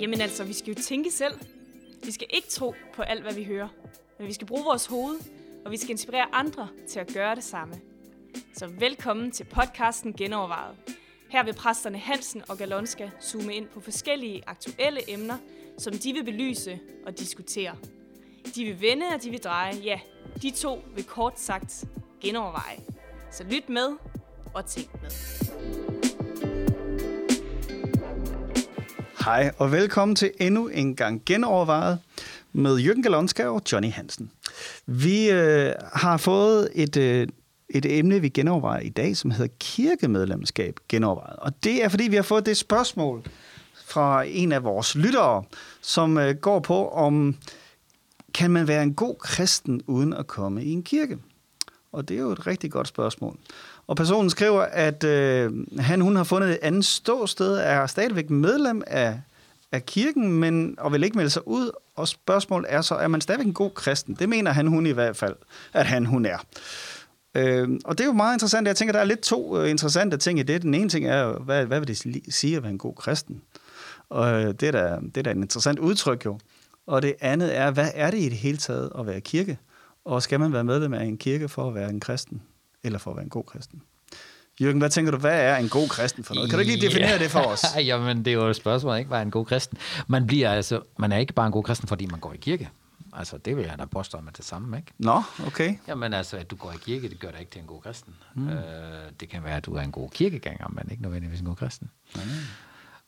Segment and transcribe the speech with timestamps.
[0.00, 1.34] Jamen altså, vi skal jo tænke selv.
[2.04, 3.68] Vi skal ikke tro på alt, hvad vi hører.
[4.18, 5.20] Men vi skal bruge vores hoved,
[5.64, 7.74] og vi skal inspirere andre til at gøre det samme.
[8.54, 10.76] Så velkommen til podcasten Genovervejet.
[11.28, 15.38] Her vil præsterne Hansen og Galonska zoome ind på forskellige aktuelle emner,
[15.78, 17.76] som de vil belyse og diskutere.
[18.54, 19.74] De vil vende, og de vil dreje.
[19.84, 20.00] Ja,
[20.42, 21.84] de to vil kort sagt
[22.20, 22.76] genoverveje.
[23.32, 23.88] Så lyt med
[24.54, 25.10] og tænk med.
[29.24, 31.98] Hej og velkommen til endnu en gang genovervejet
[32.52, 34.30] med Jørgen Galonska og Johnny Hansen.
[34.86, 37.28] Vi øh, har fået et, øh,
[37.68, 41.36] et emne, vi genovervejer i dag, som hedder kirkemedlemskab genovervejet.
[41.36, 43.22] Og det er, fordi vi har fået det spørgsmål
[43.86, 45.44] fra en af vores lyttere,
[45.80, 47.36] som øh, går på, om
[48.34, 51.18] kan man være en god kristen uden at komme i en kirke?
[51.92, 53.36] Og det er jo et rigtig godt spørgsmål.
[53.86, 58.82] Og personen skriver, at øh, han hun har fundet et andet ståsted, er stadigvæk medlem
[58.86, 59.20] af,
[59.72, 61.70] af kirken, men og vil ikke melde sig ud.
[61.96, 64.14] Og spørgsmålet er så, er man stadigvæk en god kristen?
[64.14, 65.36] Det mener han hun i hvert fald,
[65.72, 66.38] at han hun er.
[67.34, 68.66] Øh, og det er jo meget interessant.
[68.66, 70.62] Jeg tænker, der er lidt to øh, interessante ting i det.
[70.62, 73.42] Den ene ting er, hvad, hvad vil det sige at være en god kristen?
[74.10, 76.38] Og øh, det er, da, det er da en interessant udtryk jo.
[76.86, 79.58] Og det andet er, hvad er det i det hele taget at være kirke?
[80.04, 82.42] Og skal man være medlem af en kirke for at være en kristen?
[82.82, 83.82] Eller for at være en god kristen?
[84.60, 86.50] Jørgen, hvad tænker du, hvad er en god kristen for noget?
[86.50, 87.18] Kan du ikke lige definere ja.
[87.18, 87.64] det for os?
[87.88, 89.08] Jamen, det er jo et spørgsmål, ikke?
[89.08, 89.78] Hvad er en god kristen?
[90.06, 92.70] Man, bliver altså, man er ikke bare en god kristen, fordi man går i kirke.
[93.12, 94.92] Altså, det vil jeg da påstå med det samme, ikke?
[94.98, 95.76] Nå, okay.
[95.88, 98.14] Jamen altså, at du går i kirke, det gør dig ikke til en god kristen.
[98.34, 98.48] Mm.
[98.48, 98.54] Øh,
[99.20, 101.90] det kan være, at du er en god kirkegænger, men ikke nødvendigvis en god kristen.
[102.14, 102.20] Mm.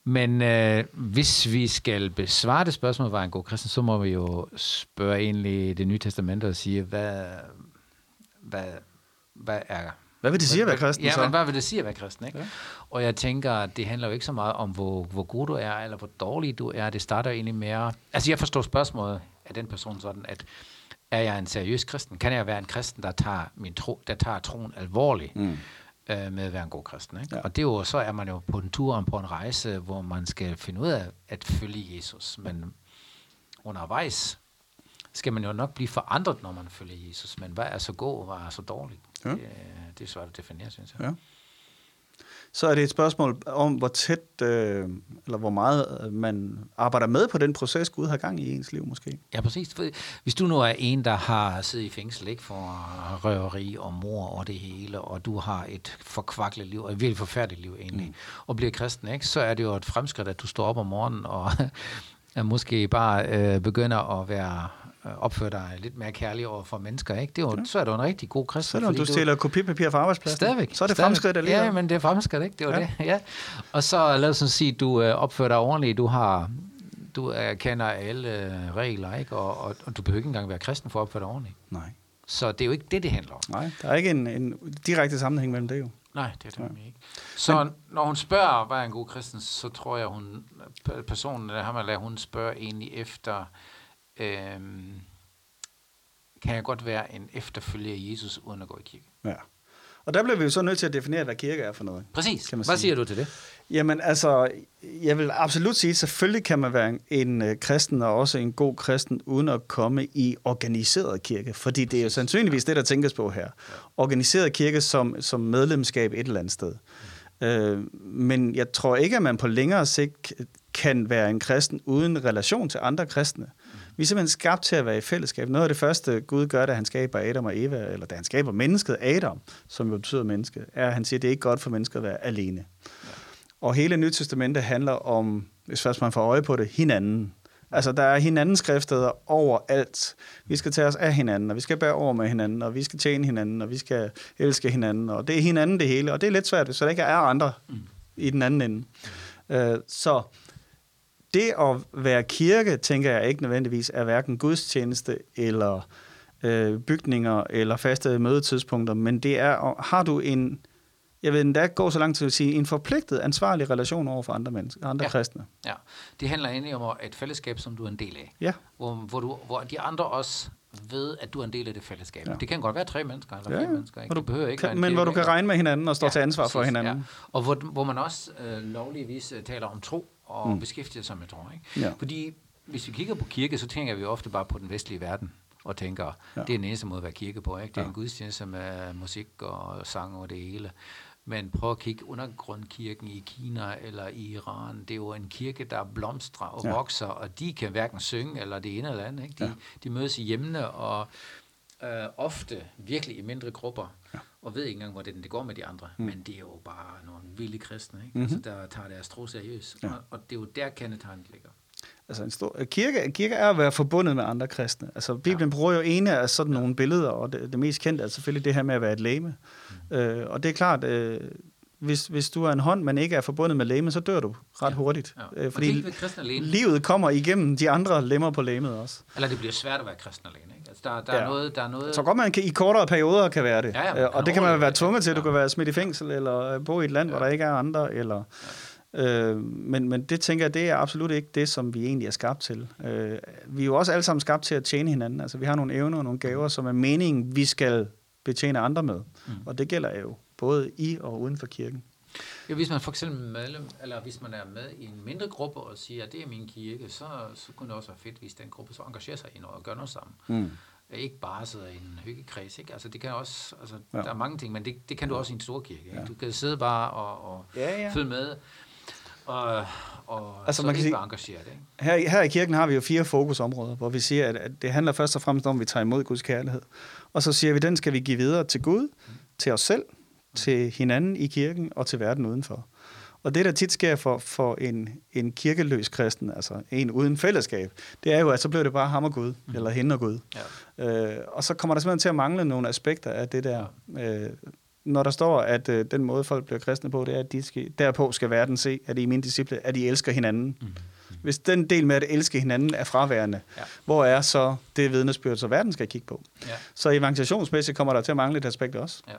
[0.05, 3.99] Men øh, hvis vi skal besvare det spørgsmål, hvad er en god kristen, så må
[3.99, 7.25] vi jo spørge egentlig det nye testamente og sige, hvad,
[8.43, 8.65] hvad,
[9.35, 11.21] hvad er hvad vil det sige at være kristen ja, så?
[11.21, 12.39] men hvad vil det sige at være kristen, ikke?
[12.39, 12.45] Ja.
[12.91, 15.53] Og jeg tænker, at det handler jo ikke så meget om, hvor, hvor god du
[15.53, 16.91] er, eller hvor dårlig du er.
[16.91, 17.93] Det starter egentlig mere...
[18.13, 20.45] Altså, jeg forstår spørgsmålet af den person sådan, at
[21.11, 22.19] er jeg en seriøs kristen?
[22.19, 25.37] Kan jeg være en kristen, der tager, min tro, der tager troen alvorligt?
[25.37, 25.59] Mm
[26.11, 27.21] øh, med at være en god kristen.
[27.21, 27.37] Ikke?
[27.37, 27.41] Ja.
[27.41, 29.79] Og det er jo, så er man jo på en tur og på en rejse,
[29.79, 32.39] hvor man skal finde ud af at følge Jesus.
[32.39, 32.75] Men
[33.65, 34.39] undervejs
[35.13, 37.39] skal man jo nok blive forandret, når man følger Jesus.
[37.39, 39.01] Men hvad er så god, og hvad er så dårligt?
[39.25, 39.31] Ja.
[39.31, 39.49] Det,
[39.99, 41.01] det er svært at definere, synes jeg.
[41.01, 41.13] Ja.
[42.55, 44.89] Så er det et spørgsmål om, hvor tæt, øh,
[45.27, 48.87] eller hvor meget man arbejder med på den proces, Gud har gang i ens liv
[48.87, 49.19] måske.
[49.35, 49.75] Ja, præcis.
[50.23, 52.55] Hvis du nu er en, der har siddet i fængsel ikke, for
[53.25, 57.19] røveri og mor og det hele, og du har et forkvaklet liv, og et virkelig
[57.19, 58.15] forfærdeligt liv egentlig, mm.
[58.47, 60.87] og bliver kristen, ikke, så er det jo et fremskridt, at du står op om
[60.87, 61.51] morgenen og
[62.45, 67.15] måske bare øh, begynder at være Øh, opføre dig lidt mere kærlig over for mennesker,
[67.15, 67.33] ikke?
[67.37, 67.65] Det er jo, ja.
[67.65, 68.81] så er du en rigtig god kristen.
[68.81, 71.65] Selvom du stiller kopipapir fra arbejdspladsen, stadigvæk, så er det fremskridt alligevel.
[71.65, 72.57] Ja, men det er fremskridt, ikke?
[72.59, 72.89] Det var ja.
[72.99, 73.19] det, ja.
[73.73, 76.51] Og så lad os sige, du øh, opfører dig ordentligt, du har
[77.17, 79.37] du kender alle øh, regler, ikke?
[79.37, 81.57] Og, og, og du behøver ikke engang være kristen for at opføre dig ordentligt.
[81.71, 81.91] Nej.
[82.27, 83.41] Så det er jo ikke det, det handler om.
[83.49, 85.89] Nej, der er ikke en, en direkte sammenhæng mellem det jo.
[86.15, 86.87] Nej, det er det ja.
[86.87, 86.99] ikke.
[87.37, 90.45] Så Men, når hun spørger, hvad er en god kristen, så tror jeg, hun
[91.07, 93.45] personen, der har man hun spørger egentlig efter,
[94.17, 95.01] øhm,
[96.43, 99.07] kan jeg godt være en efterfølger af Jesus, uden at gå i kirke.
[99.25, 99.35] Ja.
[100.05, 102.05] Og der bliver vi jo så nødt til at definere, hvad kirke er for noget.
[102.13, 102.47] Præcis.
[102.47, 102.81] Kan man hvad sige.
[102.81, 103.27] siger du til det?
[103.71, 104.49] Jamen altså,
[104.83, 108.39] jeg vil absolut sige, at selvfølgelig kan man være en, en uh, kristen, og også
[108.39, 111.55] en god kristen, uden at komme i organiseret kirke.
[111.55, 113.49] Fordi det er jo sandsynligvis det, der tænkes på her.
[113.97, 116.75] Organiseret kirke som, som medlemskab et eller andet sted.
[117.41, 117.47] Mm.
[117.47, 120.33] Uh, men jeg tror ikke, at man på længere sigt
[120.75, 123.47] kan være en kristen uden relation til andre kristne.
[123.97, 125.49] Vi er simpelthen skabt til at være i fællesskab.
[125.49, 128.25] Noget af det første, Gud gør, da han skaber Adam og Eva, eller da han
[128.25, 131.41] skaber mennesket Adam, som jo betyder menneske, er, at han siger, at det er ikke
[131.41, 132.65] godt for mennesker at være alene.
[133.05, 133.09] Ja.
[133.61, 137.33] Og hele Nyt Testamentet handler om, hvis først man får øje på det, hinanden.
[137.71, 140.15] Altså, der er hinandens skriftsteder overalt.
[140.47, 142.83] Vi skal tage os af hinanden, og vi skal bære over med hinanden, og vi
[142.83, 146.21] skal tjene hinanden, og vi skal elske hinanden, og det er hinanden det hele, og
[146.21, 147.77] det er lidt svært, så der ikke er andre mm.
[148.17, 148.87] i den anden ende.
[149.49, 150.23] Uh, så
[151.35, 155.89] det at være kirke, tænker jeg ikke nødvendigvis er hverken gudstjeneste eller
[156.43, 160.61] øh, bygninger eller faste mødetidspunkter, men det er, har du en,
[161.23, 164.33] jeg vil endda gå så langt til at sige, en forpligtet, ansvarlig relation over for
[164.33, 165.11] andre mennesker, andre ja.
[165.11, 165.45] kristne.
[165.67, 165.75] Ja,
[166.21, 168.35] det handler egentlig om et fællesskab, som du er en del af.
[168.41, 168.53] Ja.
[168.77, 170.51] Hvor, hvor, du, hvor de andre også
[170.91, 172.29] ved, at du er en del af det fællesskab.
[172.29, 172.35] Ja.
[172.41, 174.03] Det kan godt være tre mennesker eller ja, fire mennesker.
[174.03, 174.15] Ikke?
[174.15, 176.11] Du, det behøver ikke kan, men hvor du kan regne med hinanden og stå ja,
[176.11, 176.97] til ansvar præcis, for hinanden.
[176.97, 177.03] Ja.
[177.33, 180.61] Og hvor, hvor man også øh, lovligvis øh, taler om tro og mm.
[180.61, 181.39] beskæftiger sig med tro.
[181.55, 181.87] Ikke?
[181.87, 181.95] Ja.
[181.99, 182.35] Fordi
[182.65, 185.33] hvis vi kigger på kirke, så tænker vi ofte bare på den vestlige verden.
[185.65, 186.41] og tænker, ja.
[186.41, 187.59] det er den eneste måde at være kirke på.
[187.59, 187.73] Ikke?
[187.73, 187.89] Det er ja.
[187.89, 190.71] en gudstjeneste med musik og sang og det hele.
[191.25, 194.81] Men prøv at kigge undergrundkirken i Kina eller i Iran.
[194.81, 196.75] Det er jo en kirke, der blomstrer og ja.
[196.75, 199.23] vokser, og de kan hverken synge eller det ene eller andet.
[199.23, 199.35] Ikke?
[199.39, 199.53] De, ja.
[199.85, 201.09] de mødes i hjemmene og
[201.83, 204.19] øh, ofte virkelig i mindre grupper, ja.
[204.43, 205.89] Og ved ikke engang, hvordan det går med de andre.
[205.99, 206.05] Mm.
[206.05, 208.19] Men det er jo bare nogle vilde kristne, ikke?
[208.19, 208.35] Mm-hmm.
[208.35, 209.83] Altså, der tager deres tro seriøst.
[209.83, 209.89] Ja.
[209.89, 211.49] Og, og det er jo der kendetegnet ligger.
[212.09, 214.91] Altså en stor, kirke, kirke er at være forbundet med andre kristne.
[214.95, 215.57] Altså Bibelen ja.
[215.57, 216.59] bruger jo ene af sådan ja.
[216.59, 219.01] nogle billeder, og det, det mest kendte er selvfølgelig det her med at være et
[219.01, 219.35] læme.
[219.91, 219.97] Mm.
[219.97, 221.21] Øh, og det er klart, øh,
[221.79, 224.35] hvis, hvis du er en hånd, men ikke er forbundet med læme, så dør du
[224.53, 224.75] ret ja.
[224.75, 225.15] hurtigt.
[225.37, 225.45] Ja.
[225.45, 225.85] Øh, fordi
[226.41, 229.03] livet kommer igennem de andre lemmer på læmet også.
[229.15, 230.52] Eller det bliver svært at være kristen alene.
[230.85, 231.21] Der, der, ja.
[231.21, 231.95] er noget, der er noget...
[231.95, 233.75] Så godt man kan, i kortere perioder kan være det.
[233.75, 235.17] Ja, ja, øh, og det kan man være tvunget til.
[235.17, 237.17] Du kan være smidt i fængsel, eller bo i et land, ja.
[237.17, 238.17] hvor der ikke er andre, eller...
[238.17, 238.23] Ja
[238.95, 242.11] Øh, men, men det tænker jeg, det er absolut ikke det, som vi egentlig er
[242.11, 242.69] skabt til.
[242.85, 245.21] Øh, vi er jo også alle sammen skabt til at tjene hinanden.
[245.21, 247.89] Altså, vi har nogle evner og nogle gaver, som er meningen, vi skal
[248.25, 249.01] betjene andre med.
[249.27, 249.33] Mm.
[249.47, 251.83] Og det gælder jo både i og uden for kirken.
[252.49, 255.61] Ja, hvis man for eksempel medlem, eller hvis man er med i en mindre gruppe
[255.61, 258.35] og siger, at det er min kirke, så, så kunne det også være fedt, hvis
[258.35, 260.15] den gruppe så engagerer sig i noget og gør noget sammen.
[260.27, 260.51] Mm.
[260.93, 262.73] Ikke bare sidder i en hyggekreds, ikke?
[262.73, 263.99] Altså, det kan også, altså, ja.
[263.99, 265.83] der er mange ting, men det, det kan du også i en stor kirke.
[265.85, 265.99] Ikke?
[266.01, 266.05] Ja.
[266.05, 267.91] Du kan sidde bare og, og ja, ja.
[267.95, 268.37] følge med.
[269.27, 269.67] Og,
[270.07, 271.61] og altså, så man kan sige, engageret, ikke?
[271.81, 274.73] Her, her i kirken har vi jo fire fokusområder, hvor vi siger, at, at det
[274.73, 276.63] handler først og fremmest om, at vi tager imod Guds kærlighed.
[277.13, 279.13] Og så siger vi, at den skal vi give videre til Gud, mm.
[279.39, 279.97] til os selv, mm.
[280.35, 282.67] til hinanden i kirken og til verden udenfor.
[283.23, 287.73] Og det, der tit sker for, for en, en kirkeløs kristen, altså en uden fællesskab,
[288.05, 289.55] det er jo, at så bliver det bare ham og Gud, mm.
[289.55, 290.19] eller hende og Gud.
[290.79, 291.15] Ja.
[291.15, 293.65] Øh, og så kommer der simpelthen til at mangle nogle aspekter af det der
[293.99, 294.31] øh,
[294.85, 297.43] når der står, at øh, den måde, folk bliver kristne på, det er, at de
[297.43, 300.57] skal, derpå skal verden se, at I er min disciple, at I elsker hinanden.
[300.61, 300.69] Mm.
[301.23, 303.63] Hvis den del med at elske hinanden er fraværende, ja.
[303.85, 306.23] hvor er så det vidnesbyrd, så verden skal kigge på?
[306.47, 306.53] Ja.
[306.75, 309.03] Så evangelisationsmæssigt kommer der til at mangle et aspekt også.
[309.09, 309.13] Ja.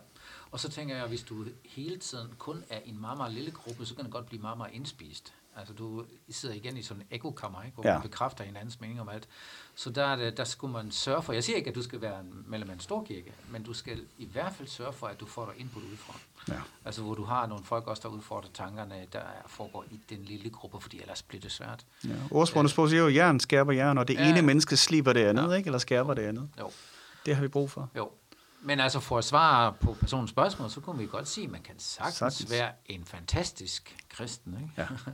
[0.53, 3.33] Og så tænker jeg, at hvis du hele tiden kun er i en meget, meget
[3.33, 5.33] lille gruppe, så kan det godt blive meget, meget indspist.
[5.57, 7.75] Altså du sidder igen i sådan en ekokammer, ikke?
[7.75, 7.93] hvor ja.
[7.93, 9.27] man bekræfter hinandens mening om alt.
[9.75, 12.45] Så der, der skulle man sørge for, jeg siger ikke, at du skal være en,
[12.47, 15.45] mellem en stor kirke, men du skal i hvert fald sørge for, at du får
[15.45, 16.19] dig input udefra.
[16.49, 16.61] Ja.
[16.85, 20.49] Altså hvor du har nogle folk også, der udfordrer tankerne, der foregår i den lille
[20.49, 21.85] gruppe, fordi ellers bliver det svært.
[22.03, 22.09] Ja.
[22.31, 24.29] Ordsproget sprog siger jo, jern skærper jern, og det ja.
[24.29, 25.53] ene menneske sliber det andet, ja.
[25.57, 25.67] ikke?
[25.67, 26.49] eller skærper det andet.
[26.59, 26.71] Jo.
[27.25, 27.89] Det har vi brug for.
[27.97, 28.11] Jo.
[28.63, 31.61] Men altså for at svare på personens spørgsmål, så kunne vi godt sige, at man
[31.61, 32.51] kan sagtens, sagtens.
[32.51, 34.69] være en fantastisk kristen, ikke?
[34.77, 34.87] Ja.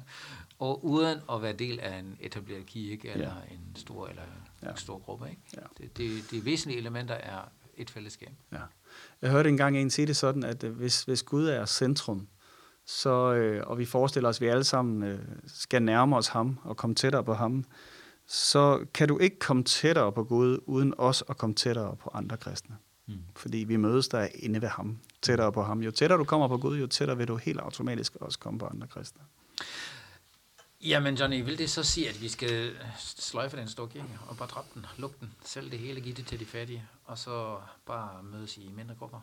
[0.60, 3.54] og uden at være del af en etableret kirke eller ja.
[3.54, 4.22] en stor eller
[4.64, 4.70] ja.
[4.70, 5.30] en stor gruppe.
[5.30, 5.42] Ikke?
[5.56, 5.62] Ja.
[5.78, 7.42] Det, det, de væsentlige elementer er
[7.78, 8.32] et fællesskab.
[8.52, 8.62] Ja.
[9.22, 12.28] Jeg hørte engang en sige det sådan, at øh, hvis, hvis Gud er centrum,
[12.86, 16.60] så, øh, og vi forestiller os, at vi alle sammen øh, skal nærme os ham
[16.64, 17.66] og komme tættere på ham,
[18.28, 22.38] så kan du ikke komme tættere på Gud, uden også at komme tættere på andre
[22.38, 22.76] kristne.
[23.10, 23.24] Mm.
[23.36, 25.82] Fordi vi mødes der inde ved ham, tættere på ham.
[25.82, 28.66] Jo tættere du kommer på Gud, jo tættere vil du helt automatisk også komme på
[28.66, 29.22] andre kristne.
[30.82, 34.48] Jamen Johnny, vil det så sige, at vi skal sløjfe den store kirke og bare
[34.48, 37.56] droppe den, lukke den, selv det hele, give det til de fattige, og så
[37.88, 39.20] bare mødes i mindre grupper?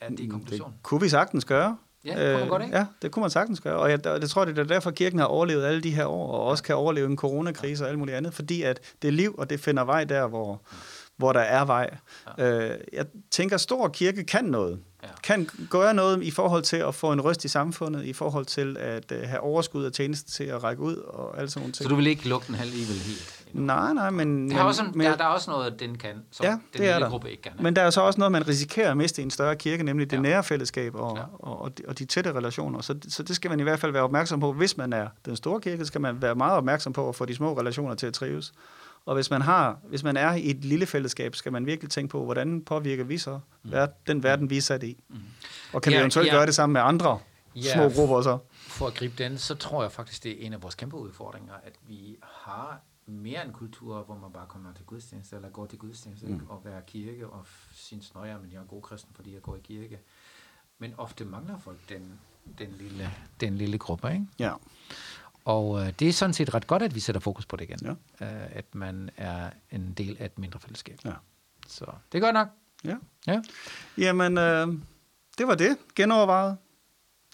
[0.00, 0.72] Er det konklusionen?
[0.72, 1.78] Det kunne vi sagtens gøre.
[2.04, 2.76] Ja, det kunne man godt, ikke?
[2.76, 3.78] Ja, det kunne man sagtens gøre.
[3.78, 6.44] Og jeg, jeg tror, det er derfor, kirken har overlevet alle de her år, og
[6.44, 9.60] også kan overleve en coronakrise og alt muligt andet, fordi at det liv, og det
[9.60, 10.62] finder vej der, hvor,
[11.18, 11.96] hvor der er vej.
[12.38, 12.70] Ja.
[12.70, 14.80] Øh, jeg tænker, at stor kirke kan noget.
[15.02, 15.08] Ja.
[15.22, 18.76] Kan gøre noget i forhold til at få en røst i samfundet, i forhold til
[18.80, 21.76] at uh, have overskud af tjeneste til at række ud og alt sådan noget.
[21.76, 23.46] Så du vil ikke lukke den alligevel helt?
[23.54, 23.66] Endnu.
[23.66, 24.50] Nej, nej, men...
[24.50, 26.60] Der er, også en, men, der, der er også noget, den kan, som ja, den
[26.72, 27.08] det lille er der.
[27.08, 27.52] gruppe ikke kan.
[27.60, 30.10] Men der er så også noget, man risikerer at miste i en større kirke, nemlig
[30.10, 30.22] det ja.
[30.22, 31.22] nære fællesskab og, ja.
[31.38, 32.80] og, og, de, og de tætte relationer.
[32.80, 34.52] Så, så det skal man i hvert fald være opmærksom på.
[34.52, 37.34] Hvis man er den store kirke, skal man være meget opmærksom på at få de
[37.34, 38.52] små relationer til at trives.
[39.08, 42.10] Og hvis man, har, hvis man er i et lille fællesskab, skal man virkelig tænke
[42.10, 43.72] på, hvordan påvirker vi så mm.
[44.06, 44.98] den verden, vi er sat i?
[45.08, 45.16] Mm.
[45.72, 46.34] Og kan ja, vi eventuelt ja.
[46.34, 47.18] gøre det sammen med andre
[47.56, 48.38] ja, små grupper så?
[48.52, 51.52] For at gribe den, så tror jeg faktisk, det er en af vores kæmpe udfordringer,
[51.64, 55.78] at vi har mere en kultur, hvor man bare kommer til gudstjeneste, eller går til
[55.78, 56.46] gudstjeneste, mm.
[56.48, 59.60] og være kirke, og synes, at men jeg er god kristen, fordi jeg går i
[59.64, 59.98] kirke.
[60.78, 62.20] Men ofte mangler folk den,
[62.58, 63.10] den, lille,
[63.40, 64.26] den lille gruppe, ikke?
[64.38, 64.52] Ja.
[65.48, 67.78] Og øh, det er sådan set ret godt, at vi sætter fokus på det igen.
[68.20, 68.26] Ja.
[68.26, 70.98] Øh, at man er en del af et mindre fællesskab.
[71.04, 71.12] Ja.
[71.66, 72.48] Så det er godt nok.
[72.84, 72.96] Ja.
[73.26, 73.42] ja.
[73.98, 74.66] Jamen, øh,
[75.38, 75.76] det var det.
[75.94, 76.56] Genovervejet.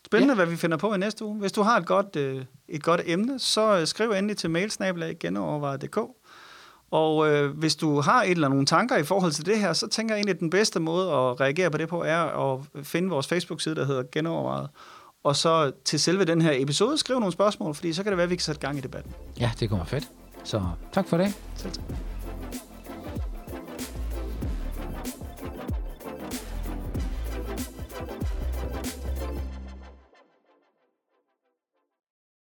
[0.07, 0.37] Spændende, ja.
[0.37, 1.39] hvad vi finder på i næste uge.
[1.39, 5.17] Hvis du har et godt, øh, et godt emne, så øh, skriv endelig til mailsnabelag
[5.21, 5.99] genovervejet.dk.
[6.91, 9.89] Og øh, hvis du har et eller nogle tanker i forhold til det her, så
[9.89, 13.09] tænker jeg egentlig, at den bedste måde at reagere på det på, er at finde
[13.09, 14.69] vores Facebook-side, der hedder Genovervejet
[15.25, 18.25] og så til selve den her episode skrive nogle spørgsmål, fordi så kan det være,
[18.25, 19.13] at vi kan sætte gang i debatten.
[19.41, 20.09] Ja, det kommer fedt.
[20.45, 20.63] Så
[20.93, 21.35] tak for det.
[21.57, 22.14] Selv tak.